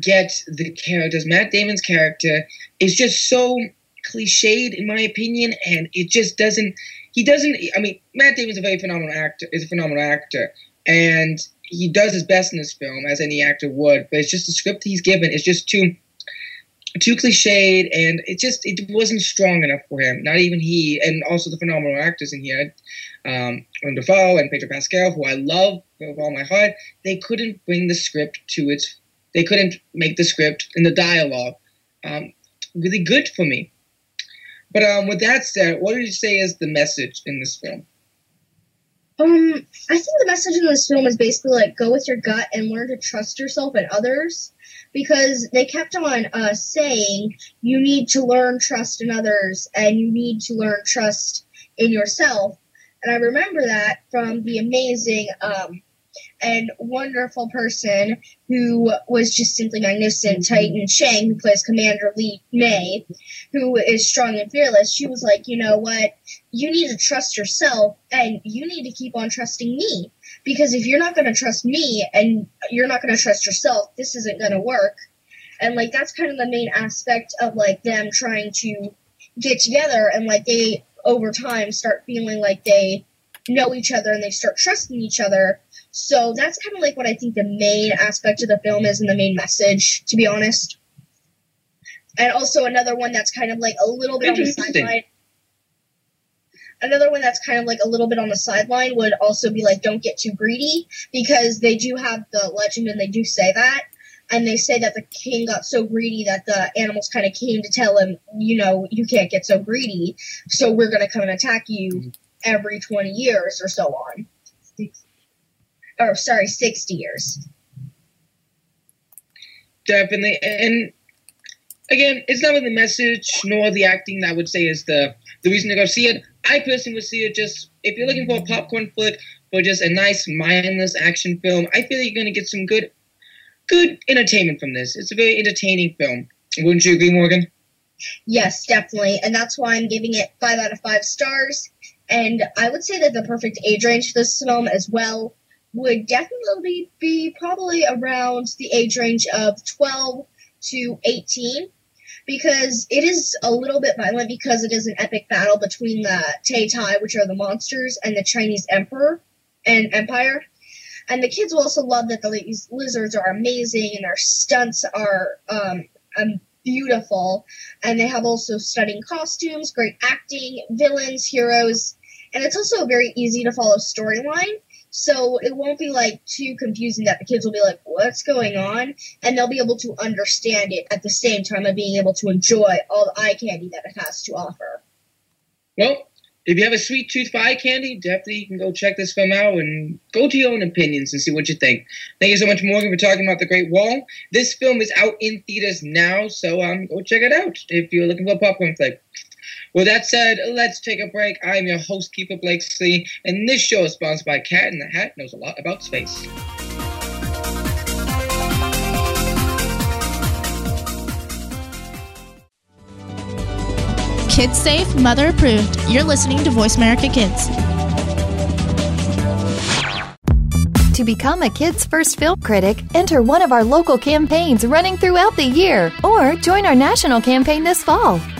[0.00, 1.26] get the characters.
[1.26, 2.46] Matt Damon's character
[2.80, 3.58] is just so
[4.10, 6.74] cliched, in my opinion, and it just doesn't.
[7.12, 7.56] He doesn't.
[7.76, 9.46] I mean, Matt Damon's a very phenomenal actor.
[9.52, 10.52] Is a phenomenal actor,
[10.86, 14.06] and he does his best in this film, as any actor would.
[14.10, 15.94] But it's just the script he's given is just too
[17.00, 20.22] too cliched, and it just it wasn't strong enough for him.
[20.22, 22.74] Not even he, and also the phenomenal actors in here,
[23.24, 26.72] um, Dafoe and Pedro Pascal, who I love with all my heart.
[27.04, 29.00] They couldn't bring the script to its.
[29.36, 31.54] They couldn't make the script and the dialogue
[32.04, 32.32] um,
[32.74, 33.70] really good for me.
[34.72, 37.86] But um, with that said, what did you say is the message in this film?
[39.18, 42.48] Um, I think the message in this film is basically like go with your gut
[42.54, 44.54] and learn to trust yourself and others
[44.94, 50.10] because they kept on uh, saying you need to learn trust in others and you
[50.10, 51.44] need to learn trust
[51.76, 52.56] in yourself.
[53.02, 55.82] And I remember that from the amazing um,
[56.40, 63.06] and wonderful person who was just simply magnificent, Tian Jing, who plays Commander Lin Mae,
[63.52, 64.94] who is strong and fearless.
[64.94, 66.16] She was like, you know what?
[66.50, 70.12] You need to trust yourself and you need to keep on trusting me.
[70.44, 73.94] Because if you're not going to trust me and you're not going to trust yourself,
[73.96, 74.96] this isn't going to work.
[75.60, 78.90] And like, that's kind of the main aspect of like them trying to
[79.40, 83.04] get together and like they over time start feeling like they
[83.48, 85.60] know each other and they start trusting each other
[85.96, 89.00] so that's kind of like what I think the main aspect of the film is
[89.00, 90.76] and the main message, to be honest.
[92.18, 95.04] And also another one that's kind of like a little bit on the sideline.
[96.82, 99.64] Another one that's kind of like a little bit on the sideline would also be
[99.64, 103.50] like, don't get too greedy, because they do have the legend and they do say
[103.54, 103.84] that.
[104.30, 107.62] And they say that the king got so greedy that the animals kind of came
[107.62, 111.22] to tell him, you know, you can't get so greedy, so we're going to come
[111.22, 112.12] and attack you
[112.44, 114.26] every 20 years or so on
[115.98, 117.46] or sorry, 60 years.
[119.86, 120.38] Definitely.
[120.42, 120.92] And
[121.90, 125.14] again, it's not really the message nor the acting that I would say is the
[125.42, 126.22] the reason to go see it.
[126.48, 129.20] I personally would see it just if you're looking for a popcorn flick
[129.52, 131.66] for just a nice mindless action film.
[131.72, 132.90] I feel like you're gonna get some good
[133.68, 134.96] good entertainment from this.
[134.96, 136.28] It's a very entertaining film.
[136.58, 137.46] Wouldn't you agree, Morgan?
[138.26, 139.20] Yes, definitely.
[139.22, 141.70] And that's why I'm giving it five out of five stars.
[142.08, 145.34] And I would say that the perfect age range for this film as well
[145.72, 150.26] would definitely be probably around the age range of 12
[150.62, 151.68] to 18
[152.26, 156.24] because it is a little bit violent because it is an epic battle between the
[156.44, 159.20] Tao Tei, which are the monsters, and the Chinese emperor
[159.64, 160.44] and empire.
[161.08, 165.38] And the kids will also love that the, lizards are amazing and their stunts are
[165.48, 165.84] um,
[166.18, 167.46] um, beautiful.
[167.84, 171.96] And they have also stunning costumes, great acting, villains, heroes,
[172.34, 174.60] and it's also very easy to follow storyline
[174.96, 178.56] so it won't be like too confusing that the kids will be like, what's going
[178.56, 178.94] on?
[179.22, 182.28] And they'll be able to understand it at the same time of being able to
[182.28, 184.82] enjoy all the eye candy that it has to offer.
[185.76, 186.08] Well,
[186.46, 189.12] if you have a sweet tooth for eye candy, definitely you can go check this
[189.12, 191.86] film out and go to your own opinions and see what you think.
[192.18, 194.06] Thank you so much, Morgan, for talking about The Great Wall.
[194.32, 198.06] This film is out in theaters now, so um, go check it out if you're
[198.06, 199.02] looking for a popcorn flick.
[199.76, 201.36] With that said, let's take a break.
[201.44, 205.12] I'm your host, Keefer Blakeslee, and this show is sponsored by Cat in the Hat
[205.18, 206.22] Knows a Lot About Space.
[214.34, 215.78] Kids safe, mother approved.
[215.90, 217.48] You're listening to Voice America Kids.
[220.96, 225.36] To become a Kids First Film Critic, enter one of our local campaigns running throughout
[225.36, 228.18] the year or join our national campaign this fall.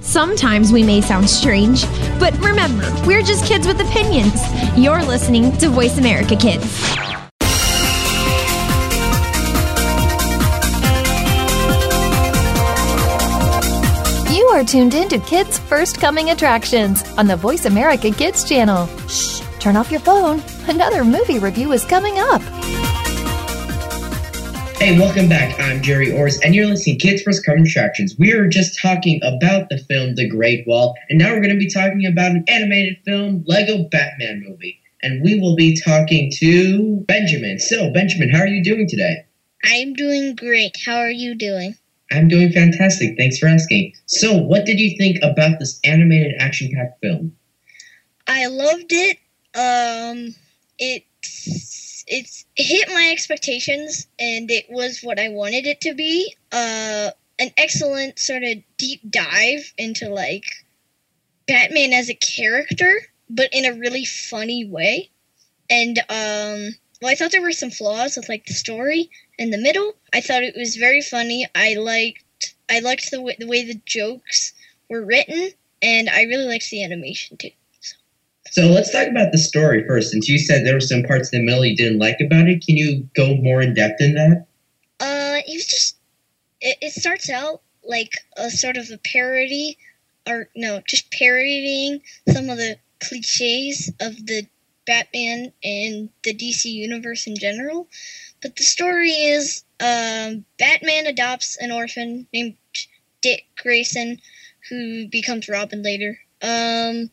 [0.00, 1.84] Sometimes we may sound strange,
[2.18, 4.40] but remember, we're just kids with opinions.
[4.76, 6.64] You're listening to Voice America Kids.
[14.34, 18.86] You are tuned in to Kids First Coming Attractions on the Voice America Kids channel.
[19.06, 20.42] Shh, turn off your phone.
[20.66, 22.42] Another movie review is coming up.
[24.80, 25.60] Hey, welcome back.
[25.60, 28.16] I'm Gerry Orz, and you're listening to Kids First Coming Attractions.
[28.18, 31.58] We were just talking about the film The Great Wall, and now we're going to
[31.58, 34.80] be talking about an animated film, Lego Batman movie.
[35.02, 37.58] And we will be talking to Benjamin.
[37.58, 39.26] So, Benjamin, how are you doing today?
[39.64, 40.78] I'm doing great.
[40.82, 41.76] How are you doing?
[42.10, 43.18] I'm doing fantastic.
[43.18, 43.92] Thanks for asking.
[44.06, 47.36] So, what did you think about this animated action-packed film?
[48.26, 49.18] I loved it.
[49.54, 50.34] Um,
[50.78, 51.79] it's
[52.10, 56.34] it's hit my expectations, and it was what I wanted it to be.
[56.50, 60.44] Uh, an excellent sort of deep dive into like
[61.46, 63.00] Batman as a character,
[63.30, 65.10] but in a really funny way.
[65.70, 69.08] And um, well, I thought there were some flaws with like the story
[69.38, 69.94] in the middle.
[70.12, 71.46] I thought it was very funny.
[71.54, 74.52] I liked I liked the the way the jokes
[74.88, 75.50] were written,
[75.80, 77.52] and I really liked the animation too.
[78.50, 80.10] So let's talk about the story first.
[80.10, 83.08] Since you said there were some parts middle you didn't like about it, can you
[83.14, 84.46] go more in depth in that?
[84.98, 85.96] Uh, it was just
[86.60, 89.78] it, it starts out like a sort of a parody,
[90.26, 94.46] or no, just parodying some of the cliches of the
[94.86, 97.88] Batman and the DC universe in general.
[98.42, 102.56] But the story is um, Batman adopts an orphan named
[103.22, 104.18] Dick Grayson,
[104.68, 106.18] who becomes Robin later.
[106.42, 107.10] Um,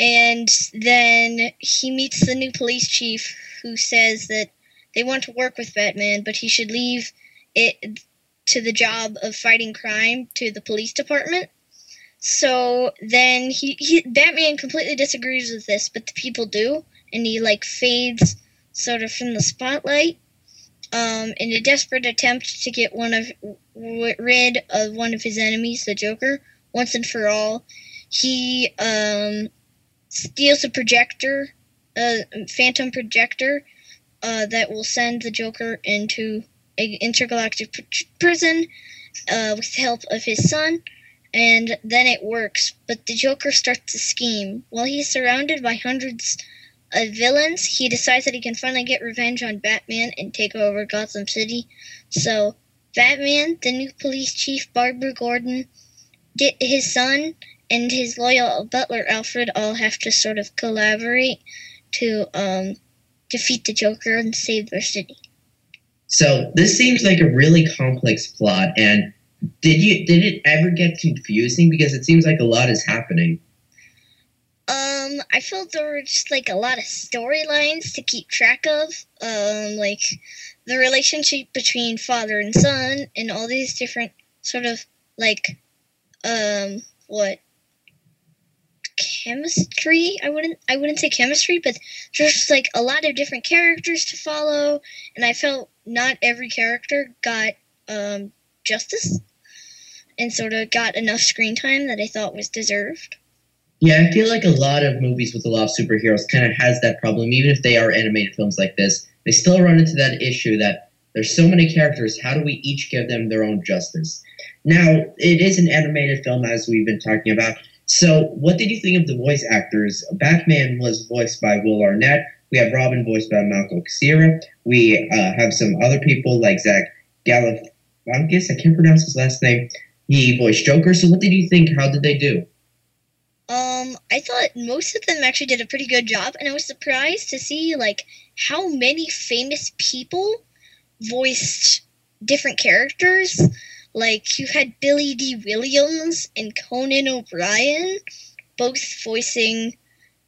[0.00, 4.50] and then he meets the new police chief, who says that
[4.94, 7.12] they want to work with Batman, but he should leave
[7.54, 8.00] it
[8.46, 11.50] to the job of fighting crime to the police department.
[12.20, 17.40] So then he, he Batman completely disagrees with this, but the people do, and he
[17.40, 18.36] like fades
[18.72, 20.18] sort of from the spotlight.
[20.90, 23.30] Um, in a desperate attempt to get one of
[23.74, 26.40] w- rid of one of his enemies, the Joker,
[26.72, 27.66] once and for all,
[28.08, 29.50] he um,
[30.08, 31.48] steals a projector,
[31.96, 33.64] a phantom projector,
[34.22, 36.42] uh, that will send the Joker into
[36.76, 37.82] an intergalactic pr-
[38.18, 38.66] prison
[39.30, 40.82] uh, with the help of his son
[41.34, 42.72] and then it works.
[42.86, 44.64] But the Joker starts to scheme.
[44.70, 46.38] While he's surrounded by hundreds
[46.92, 50.86] of villains, he decides that he can finally get revenge on Batman and take over
[50.86, 51.68] Gotham City.
[52.08, 52.56] So,
[52.94, 55.68] Batman, the new police chief, Barbara Gordon,
[56.36, 57.34] get his son,
[57.70, 61.38] and his loyal butler Alfred all have to sort of collaborate
[61.92, 62.74] to um,
[63.30, 65.16] defeat the Joker and save their city.
[66.06, 69.12] So this seems like a really complex plot, and
[69.60, 73.40] did you did it ever get confusing because it seems like a lot is happening?
[74.68, 78.88] Um, I felt there were just like a lot of storylines to keep track of.
[79.22, 80.02] Um, like
[80.66, 84.12] the relationship between father and son, and all these different
[84.42, 84.84] sort of
[85.18, 85.58] like,
[86.24, 87.40] um, what
[89.24, 90.16] chemistry?
[90.22, 91.78] I wouldn't I wouldn't say chemistry, but
[92.16, 94.80] there's like a lot of different characters to follow,
[95.16, 97.54] and I felt not every character got
[97.88, 98.32] um
[98.64, 99.18] justice
[100.18, 103.16] and sort of got enough screen time that I thought was deserved.
[103.80, 106.56] Yeah, I feel like a lot of movies with a lot of superheroes kind of
[106.56, 107.32] has that problem.
[107.32, 110.90] Even if they are animated films like this, they still run into that issue that
[111.14, 112.20] there's so many characters.
[112.20, 114.22] How do we each give them their own justice?
[114.64, 117.56] Now, it is an animated film, as we've been talking about.
[117.88, 120.04] So, what did you think of the voice actors?
[120.12, 122.26] Batman was voiced by Will Arnett.
[122.52, 124.38] We have Robin voiced by Malcolm Cera.
[124.64, 126.84] We uh, have some other people like Zach
[127.26, 128.50] Galifianakis.
[128.50, 129.70] I can't pronounce his last name.
[130.06, 130.92] He voiced Joker.
[130.92, 131.70] So, what did you think?
[131.78, 132.46] How did they do?
[133.48, 136.66] Um, I thought most of them actually did a pretty good job, and I was
[136.66, 138.04] surprised to see like
[138.36, 140.44] how many famous people
[141.00, 141.80] voiced
[142.22, 143.40] different characters.
[143.98, 147.98] Like you had Billy Dee Williams and Conan O'Brien,
[148.56, 149.76] both voicing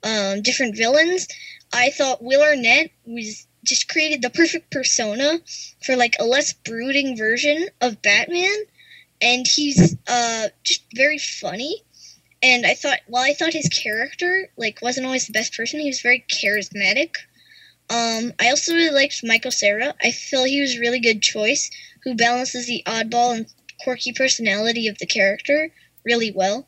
[0.03, 1.29] um, different villains.
[1.73, 5.39] I thought Will Arnett was just created the perfect persona
[5.85, 8.65] for like a less brooding version of Batman,
[9.21, 11.85] and he's uh, just very funny
[12.43, 15.89] and I thought while I thought his character like wasn't always the best person, he
[15.89, 17.17] was very charismatic.
[17.91, 19.95] Um, I also really liked Michael Cera.
[20.03, 21.71] I feel he was a really good choice
[22.05, 23.47] who balances the oddball and
[23.83, 25.71] quirky personality of the character
[26.05, 26.67] really well.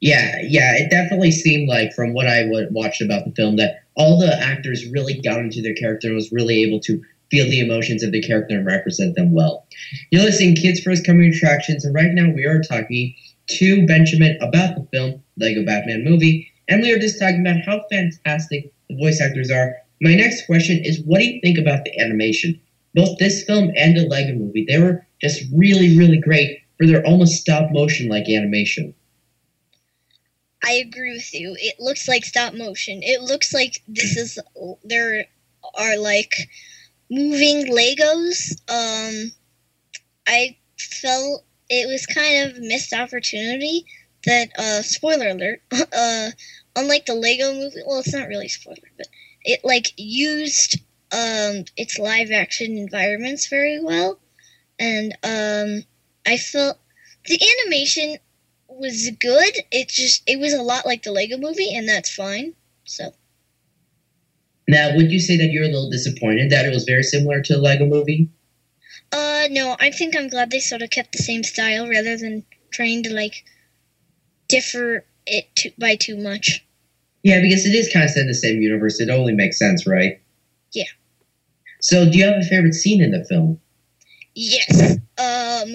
[0.00, 4.18] Yeah, yeah, it definitely seemed like from what I watched about the film that all
[4.18, 8.02] the actors really got into their character and was really able to feel the emotions
[8.02, 9.66] of the character and represent them well.
[10.10, 13.14] You're listening Kids First Coming Attractions, and right now we are talking
[13.48, 17.82] to Benjamin about the film Lego Batman movie, and we are just talking about how
[17.90, 19.74] fantastic the voice actors are.
[20.00, 22.60] My next question is what do you think about the animation?
[22.94, 26.62] Both this film and the Lego movie, they were just really, really great.
[26.78, 28.94] for their almost stop motion like animation.
[30.64, 31.56] I agree with you.
[31.58, 33.00] It looks like stop motion.
[33.02, 34.38] It looks like this is
[34.84, 35.26] there
[35.74, 36.48] are like
[37.10, 38.52] moving Legos.
[38.68, 39.32] Um,
[40.26, 43.84] I felt it was kind of missed opportunity
[44.24, 46.30] that uh spoiler alert uh
[46.76, 49.06] unlike the lego movie well it's not really spoiler but
[49.42, 50.80] it like used
[51.12, 54.18] um its live action environments very well
[54.78, 55.82] and um
[56.26, 56.78] i felt
[57.26, 58.16] the animation
[58.68, 62.54] was good it just it was a lot like the lego movie and that's fine
[62.84, 63.12] so
[64.68, 67.54] Now, would you say that you're a little disappointed that it was very similar to
[67.54, 68.28] the Lego movie?
[69.12, 72.44] uh no i think i'm glad they sort of kept the same style rather than
[72.70, 73.44] trying to like
[74.48, 76.64] differ it to, by too much
[77.22, 79.00] Yeah, because it is kind of set in the same universe.
[79.00, 80.20] It only makes sense, right?
[80.72, 80.84] Yeah.
[81.80, 83.60] So, do you have a favorite scene in the film?
[84.40, 84.98] Yes.
[85.18, 85.72] Um,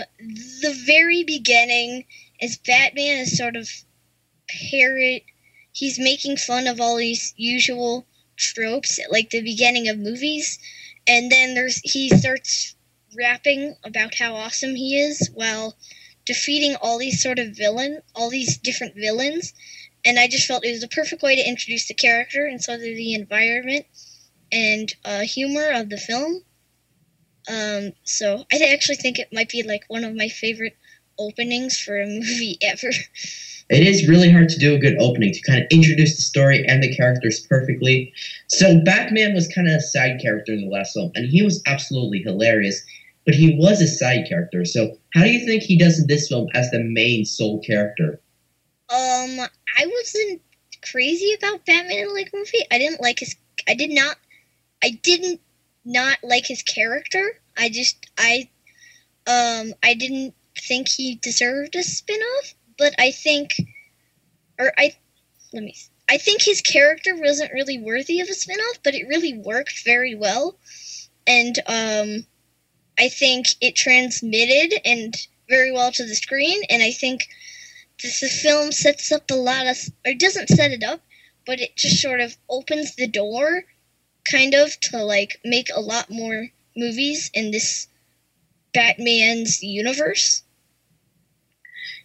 [0.62, 2.06] the very beginning
[2.40, 3.70] is Batman is sort of
[4.48, 5.24] parrot.
[5.74, 8.08] He's making fun of all these usual
[8.38, 10.60] tropes at like the beginning of movies,
[11.06, 12.78] and then there's he starts
[13.18, 15.76] rapping about how awesome he is while
[16.26, 19.54] defeating all these sort of villain, all these different villains.
[20.06, 22.78] And I just felt it was a perfect way to introduce the character and sort
[22.78, 23.88] of the environment
[24.54, 26.46] and uh, humor of the film.
[27.50, 30.78] Um, so I actually think it might be like one of my favorite
[31.20, 32.90] openings for a movie ever.
[33.70, 36.66] It is really hard to do a good opening to kind of introduce the story
[36.68, 38.14] and the characters perfectly.
[38.48, 41.62] So, Batman was kind of a side character in the last film, and he was
[41.66, 42.82] absolutely hilarious,
[43.26, 44.66] but he was a side character.
[44.66, 48.20] So, how do you think he does in this film as the main sole character?
[48.90, 49.40] Um,
[49.80, 50.42] I wasn't
[50.92, 52.66] crazy about Batman in the Lego movie.
[52.70, 53.36] I didn't like his.
[53.68, 54.18] I did not.
[54.84, 55.40] I didn't
[55.86, 57.40] not like his character.
[57.58, 58.50] I just I
[59.28, 63.52] um I didn't think he deserved a spin-off, but I think
[64.60, 64.96] or I
[65.52, 65.76] let me
[66.10, 70.16] I think his character wasn't really worthy of a spin-off, but it really worked very
[70.16, 70.58] well.
[71.28, 72.26] And um
[72.98, 75.16] I think it transmitted and
[75.50, 77.28] very well to the screen and I think
[78.02, 81.02] this the film sets up a lot of or doesn't set it up,
[81.46, 83.66] but it just sort of opens the door
[84.30, 87.88] kind of to like make a lot more movies in this
[88.74, 90.44] Batman's universe.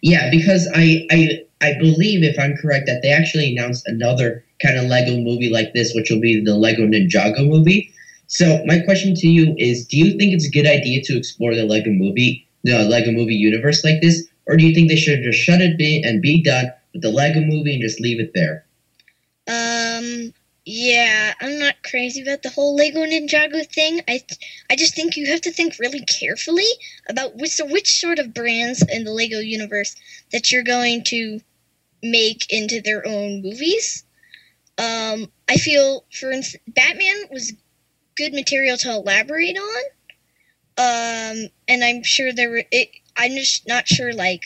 [0.01, 4.77] Yeah, because I, I I believe, if I'm correct, that they actually announced another kind
[4.77, 7.91] of Lego movie like this, which will be the Lego Ninjago movie.
[8.27, 11.53] So my question to you is: Do you think it's a good idea to explore
[11.53, 15.23] the Lego movie, the Lego movie universe like this, or do you think they should
[15.23, 18.31] just shut it be and be done with the Lego movie and just leave it
[18.33, 18.65] there?
[19.47, 20.33] Um,
[20.71, 24.01] yeah, I'm not crazy about the whole Lego Ninjago thing.
[24.07, 24.21] I,
[24.69, 26.69] I just think you have to think really carefully
[27.09, 29.95] about which, so which sort of brands in the Lego universe
[30.31, 31.39] that you're going to
[32.03, 34.03] make into their own movies.
[34.77, 37.51] Um, I feel, for instance, Batman was
[38.15, 39.83] good material to elaborate on.
[40.77, 42.63] Um, and I'm sure there were.
[42.71, 44.43] It, I'm just not sure, like,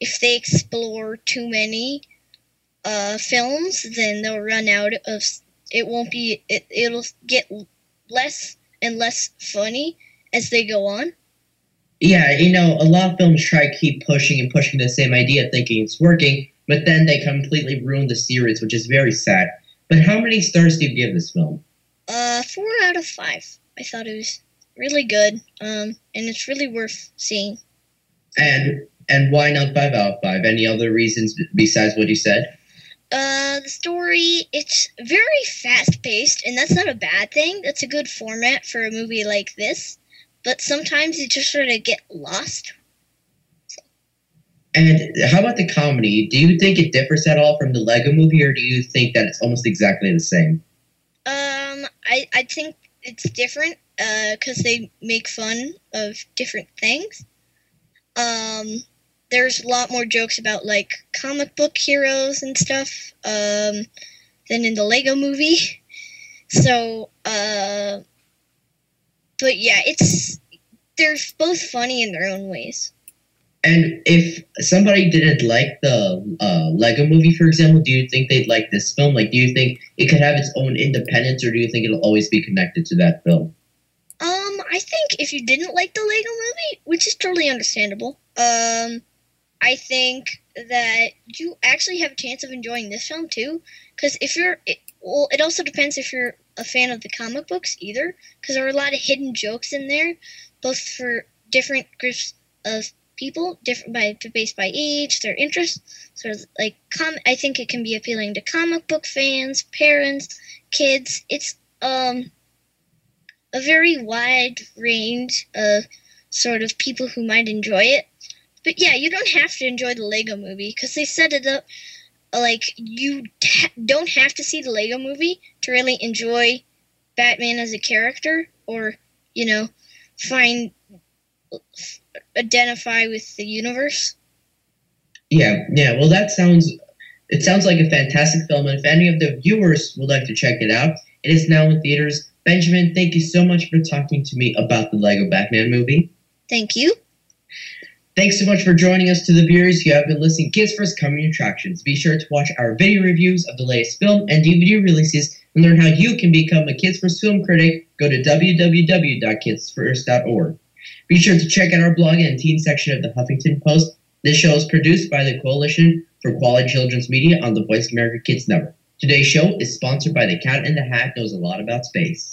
[0.00, 2.00] if they explore too many
[2.86, 5.22] uh, films, then they'll run out of.
[5.70, 6.44] It won't be.
[6.48, 7.50] It, it'll get
[8.10, 9.96] less and less funny
[10.32, 11.12] as they go on.
[12.00, 15.12] Yeah, you know, a lot of films try to keep pushing and pushing the same
[15.12, 19.48] idea, thinking it's working, but then they completely ruin the series, which is very sad.
[19.88, 21.64] But how many stars do you give this film?
[22.06, 23.44] Uh, four out of five.
[23.78, 24.40] I thought it was
[24.76, 25.34] really good.
[25.60, 27.58] Um, and it's really worth seeing.
[28.36, 30.44] And and why not five out of five?
[30.44, 32.57] Any other reasons besides what you said?
[33.10, 37.62] Uh, the story, it's very fast paced, and that's not a bad thing.
[37.62, 39.98] That's a good format for a movie like this.
[40.44, 42.72] But sometimes you just sort of get lost.
[44.74, 45.00] And
[45.30, 46.28] how about the comedy?
[46.28, 49.14] Do you think it differs at all from the Lego movie, or do you think
[49.14, 50.62] that it's almost exactly the same?
[51.24, 57.24] Um, I, I think it's different, uh, because they make fun of different things.
[58.16, 58.82] Um,
[59.30, 63.84] there's a lot more jokes about like comic book heroes and stuff um,
[64.48, 65.56] than in the Lego movie.
[66.50, 67.98] So, uh,
[69.38, 70.38] but yeah, it's
[70.96, 72.90] they're both funny in their own ways.
[73.64, 78.48] And if somebody didn't like the uh, Lego movie, for example, do you think they'd
[78.48, 79.14] like this film?
[79.14, 82.00] Like, do you think it could have its own independence, or do you think it'll
[82.00, 83.54] always be connected to that film?
[84.20, 89.02] Um, I think if you didn't like the Lego movie, which is totally understandable, um,
[89.62, 93.62] I think that you actually have a chance of enjoying this film too.
[93.94, 97.48] Because if you're, it, well, it also depends if you're a fan of the comic
[97.48, 98.16] books either.
[98.40, 100.14] Because there are a lot of hidden jokes in there,
[100.62, 102.34] both for different groups
[102.64, 105.80] of people, different by based by age, their interests.
[106.24, 107.14] Of like com.
[107.26, 110.38] I think it can be appealing to comic book fans, parents,
[110.70, 111.24] kids.
[111.28, 112.30] It's um
[113.54, 115.84] a very wide range of
[116.30, 118.06] sort of people who might enjoy it.
[118.68, 121.64] But yeah, you don't have to enjoy the Lego movie because they set it up
[122.34, 126.62] like you ha- don't have to see the Lego movie to really enjoy
[127.16, 128.96] Batman as a character or,
[129.32, 129.68] you know,
[130.18, 130.70] find
[132.36, 134.16] identify with the universe.
[135.30, 135.98] Yeah, yeah.
[135.98, 136.70] Well, that sounds.
[137.30, 140.34] It sounds like a fantastic film, and if any of the viewers would like to
[140.34, 142.30] check it out, it is now in theaters.
[142.44, 146.12] Benjamin, thank you so much for talking to me about the Lego Batman movie.
[146.50, 146.94] Thank you.
[148.18, 150.98] Thanks so much for joining us to the viewers who have been listening Kids First
[150.98, 151.84] Coming Attractions.
[151.84, 155.64] Be sure to watch our video reviews of the latest film and DVD releases and
[155.64, 157.86] learn how you can become a Kids First film critic.
[157.96, 160.58] Go to www.kidsfirst.org.
[161.06, 163.96] Be sure to check out our blog and teen section of the Huffington Post.
[164.24, 168.18] This show is produced by the Coalition for Quality Children's Media on the Voice America
[168.24, 168.74] Kids Network.
[168.98, 172.32] Today's show is sponsored by The Cat in the Hat Knows a Lot About Space.